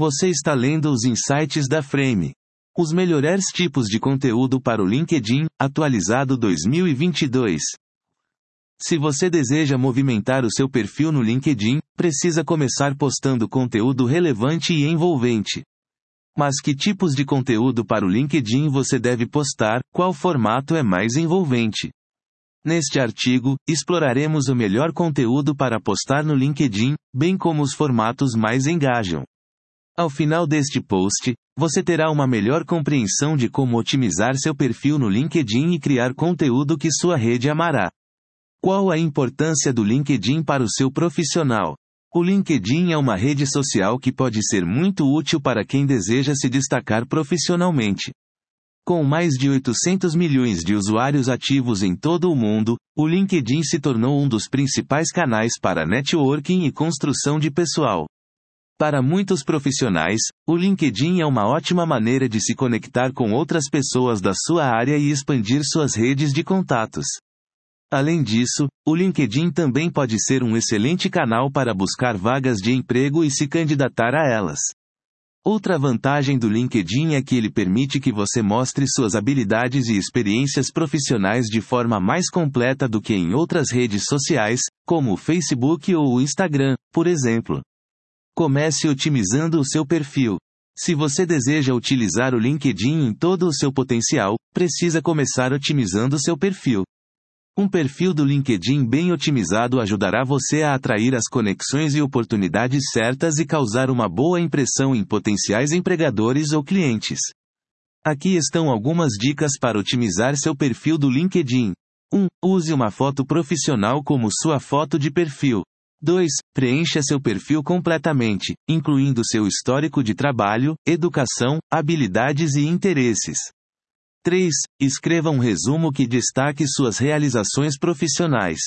[0.00, 2.32] Você está lendo os insights da Frame.
[2.74, 7.60] Os melhores tipos de conteúdo para o LinkedIn, atualizado 2022.
[8.80, 14.86] Se você deseja movimentar o seu perfil no LinkedIn, precisa começar postando conteúdo relevante e
[14.86, 15.62] envolvente.
[16.34, 19.82] Mas que tipos de conteúdo para o LinkedIn você deve postar?
[19.92, 21.90] Qual formato é mais envolvente?
[22.64, 28.66] Neste artigo, exploraremos o melhor conteúdo para postar no LinkedIn, bem como os formatos mais
[28.66, 29.26] engajam.
[30.00, 35.10] Ao final deste post, você terá uma melhor compreensão de como otimizar seu perfil no
[35.10, 37.90] LinkedIn e criar conteúdo que sua rede amará.
[38.62, 41.76] Qual a importância do LinkedIn para o seu profissional?
[42.14, 46.48] O LinkedIn é uma rede social que pode ser muito útil para quem deseja se
[46.48, 48.10] destacar profissionalmente.
[48.86, 53.78] Com mais de 800 milhões de usuários ativos em todo o mundo, o LinkedIn se
[53.78, 58.06] tornou um dos principais canais para networking e construção de pessoal.
[58.80, 64.22] Para muitos profissionais, o LinkedIn é uma ótima maneira de se conectar com outras pessoas
[64.22, 67.04] da sua área e expandir suas redes de contatos.
[67.92, 73.22] Além disso, o LinkedIn também pode ser um excelente canal para buscar vagas de emprego
[73.22, 74.60] e se candidatar a elas.
[75.44, 80.72] Outra vantagem do LinkedIn é que ele permite que você mostre suas habilidades e experiências
[80.72, 86.14] profissionais de forma mais completa do que em outras redes sociais, como o Facebook ou
[86.14, 87.60] o Instagram, por exemplo.
[88.40, 90.38] Comece otimizando o seu perfil.
[90.74, 96.38] Se você deseja utilizar o LinkedIn em todo o seu potencial, precisa começar otimizando seu
[96.38, 96.82] perfil.
[97.54, 103.36] Um perfil do LinkedIn bem otimizado ajudará você a atrair as conexões e oportunidades certas
[103.36, 107.18] e causar uma boa impressão em potenciais empregadores ou clientes.
[108.02, 111.74] Aqui estão algumas dicas para otimizar seu perfil do LinkedIn.
[112.10, 112.26] 1.
[112.42, 115.62] Use uma foto profissional como sua foto de perfil.
[116.02, 116.30] 2.
[116.54, 123.38] Preencha seu perfil completamente, incluindo seu histórico de trabalho, educação, habilidades e interesses.
[124.24, 124.50] 3.
[124.80, 128.60] Escreva um resumo que destaque suas realizações profissionais.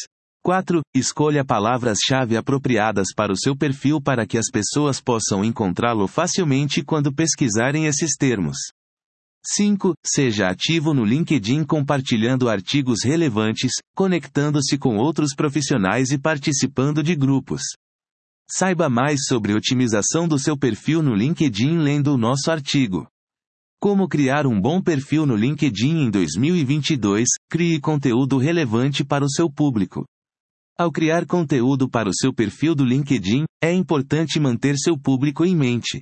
[0.43, 0.81] 4.
[0.95, 7.13] Escolha palavras-chave apropriadas para o seu perfil para que as pessoas possam encontrá-lo facilmente quando
[7.13, 8.57] pesquisarem esses termos.
[9.45, 9.93] 5.
[10.05, 17.61] Seja ativo no LinkedIn compartilhando artigos relevantes, conectando-se com outros profissionais e participando de grupos.
[18.49, 23.07] Saiba mais sobre otimização do seu perfil no LinkedIn lendo o nosso artigo.
[23.81, 27.27] Como criar um bom perfil no LinkedIn em 2022?
[27.49, 30.05] Crie conteúdo relevante para o seu público.
[30.77, 35.55] Ao criar conteúdo para o seu perfil do LinkedIn, é importante manter seu público em
[35.55, 36.01] mente.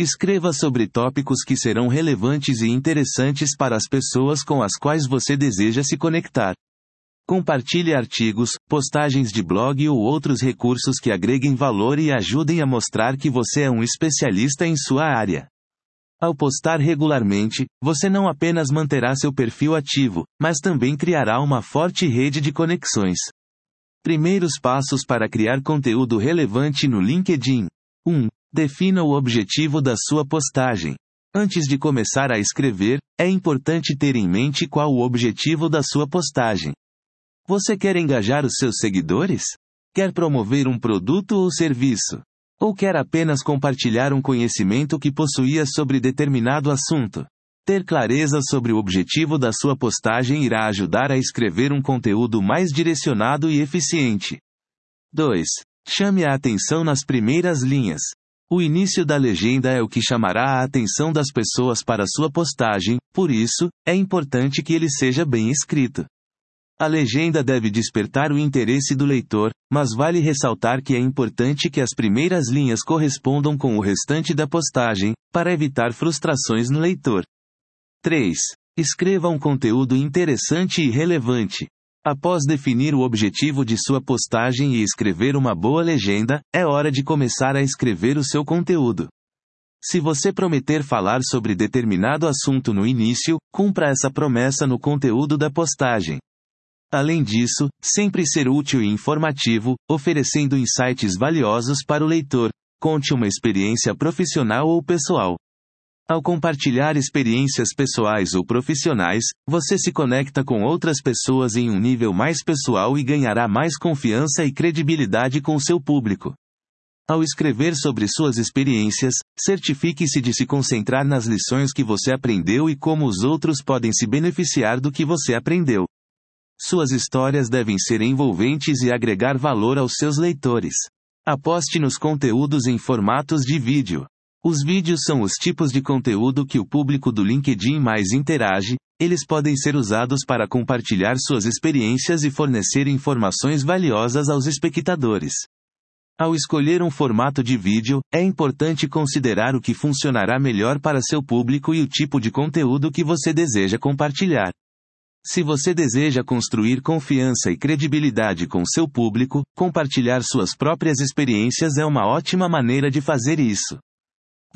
[0.00, 5.36] Escreva sobre tópicos que serão relevantes e interessantes para as pessoas com as quais você
[5.36, 6.54] deseja se conectar.
[7.26, 13.16] Compartilhe artigos, postagens de blog ou outros recursos que agreguem valor e ajudem a mostrar
[13.16, 15.48] que você é um especialista em sua área.
[16.20, 22.06] Ao postar regularmente, você não apenas manterá seu perfil ativo, mas também criará uma forte
[22.06, 23.18] rede de conexões.
[24.04, 27.66] Primeiros passos para criar conteúdo relevante no LinkedIn.
[28.06, 28.28] 1.
[28.58, 30.96] Defina o objetivo da sua postagem.
[31.32, 36.08] Antes de começar a escrever, é importante ter em mente qual o objetivo da sua
[36.08, 36.72] postagem.
[37.46, 39.44] Você quer engajar os seus seguidores?
[39.94, 42.20] Quer promover um produto ou serviço?
[42.60, 47.24] Ou quer apenas compartilhar um conhecimento que possuía sobre determinado assunto?
[47.64, 52.70] Ter clareza sobre o objetivo da sua postagem irá ajudar a escrever um conteúdo mais
[52.70, 54.36] direcionado e eficiente.
[55.12, 55.46] 2.
[55.86, 58.00] Chame a atenção nas primeiras linhas.
[58.50, 62.96] O início da legenda é o que chamará a atenção das pessoas para sua postagem,
[63.12, 66.06] por isso, é importante que ele seja bem escrito.
[66.80, 71.80] A legenda deve despertar o interesse do leitor, mas vale ressaltar que é importante que
[71.80, 77.24] as primeiras linhas correspondam com o restante da postagem, para evitar frustrações no leitor.
[78.02, 78.38] 3.
[78.78, 81.66] Escreva um conteúdo interessante e relevante.
[82.10, 87.04] Após definir o objetivo de sua postagem e escrever uma boa legenda, é hora de
[87.04, 89.08] começar a escrever o seu conteúdo.
[89.84, 95.50] Se você prometer falar sobre determinado assunto no início, cumpra essa promessa no conteúdo da
[95.50, 96.18] postagem.
[96.90, 102.48] Além disso, sempre ser útil e informativo, oferecendo insights valiosos para o leitor.
[102.80, 105.36] Conte uma experiência profissional ou pessoal.
[106.10, 112.14] Ao compartilhar experiências pessoais ou profissionais, você se conecta com outras pessoas em um nível
[112.14, 116.32] mais pessoal e ganhará mais confiança e credibilidade com seu público.
[117.06, 122.76] Ao escrever sobre suas experiências, certifique-se de se concentrar nas lições que você aprendeu e
[122.76, 125.84] como os outros podem se beneficiar do que você aprendeu.
[126.58, 130.74] Suas histórias devem ser envolventes e agregar valor aos seus leitores.
[131.26, 134.06] Aposte nos conteúdos em formatos de vídeo.
[134.44, 139.26] Os vídeos são os tipos de conteúdo que o público do LinkedIn mais interage, eles
[139.26, 145.34] podem ser usados para compartilhar suas experiências e fornecer informações valiosas aos espectadores.
[146.20, 151.22] Ao escolher um formato de vídeo, é importante considerar o que funcionará melhor para seu
[151.22, 154.50] público e o tipo de conteúdo que você deseja compartilhar.
[155.24, 161.84] Se você deseja construir confiança e credibilidade com seu público, compartilhar suas próprias experiências é
[161.84, 163.78] uma ótima maneira de fazer isso.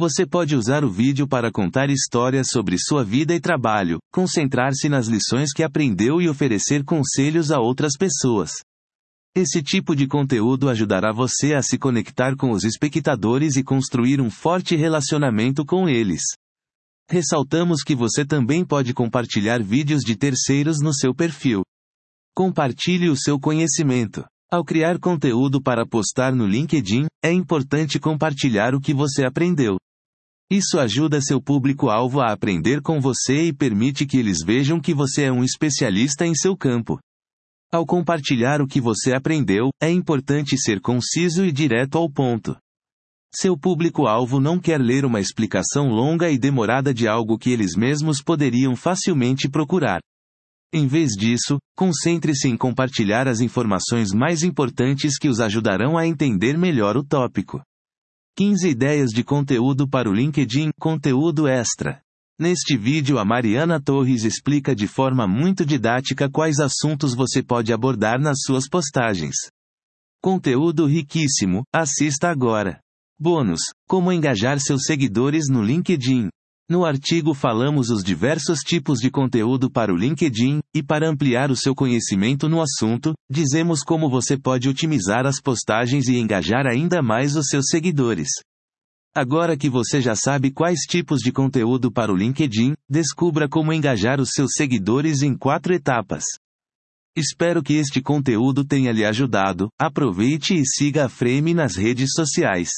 [0.03, 5.07] Você pode usar o vídeo para contar histórias sobre sua vida e trabalho, concentrar-se nas
[5.07, 8.51] lições que aprendeu e oferecer conselhos a outras pessoas.
[9.33, 14.29] Esse tipo de conteúdo ajudará você a se conectar com os espectadores e construir um
[14.29, 16.23] forte relacionamento com eles.
[17.09, 21.63] Ressaltamos que você também pode compartilhar vídeos de terceiros no seu perfil.
[22.35, 24.25] Compartilhe o seu conhecimento.
[24.51, 29.79] Ao criar conteúdo para postar no LinkedIn, é importante compartilhar o que você aprendeu.
[30.53, 35.23] Isso ajuda seu público-alvo a aprender com você e permite que eles vejam que você
[35.23, 37.01] é um especialista em seu campo.
[37.73, 42.55] Ao compartilhar o que você aprendeu, é importante ser conciso e direto ao ponto.
[43.35, 48.23] Seu público-alvo não quer ler uma explicação longa e demorada de algo que eles mesmos
[48.23, 50.03] poderiam facilmente procurar.
[50.71, 56.59] Em vez disso, concentre-se em compartilhar as informações mais importantes que os ajudarão a entender
[56.59, 57.63] melhor o tópico.
[58.35, 62.01] 15 ideias de conteúdo para o LinkedIn, conteúdo extra.
[62.41, 68.19] Neste vídeo, a Mariana Torres explica de forma muito didática quais assuntos você pode abordar
[68.19, 69.35] nas suas postagens.
[70.23, 72.81] Conteúdo riquíssimo, assista agora.
[73.21, 76.31] Bônus: Como engajar seus seguidores no LinkedIn.
[76.73, 81.55] No artigo falamos os diversos tipos de conteúdo para o LinkedIn, e para ampliar o
[81.55, 87.37] seu conhecimento no assunto, dizemos como você pode otimizar as postagens e engajar ainda mais
[87.37, 88.31] os seus seguidores.
[89.15, 94.19] Agora que você já sabe quais tipos de conteúdo para o LinkedIn, descubra como engajar
[94.19, 96.25] os seus seguidores em quatro etapas.
[97.15, 99.69] Espero que este conteúdo tenha lhe ajudado.
[99.79, 102.71] Aproveite e siga a Frame nas redes sociais.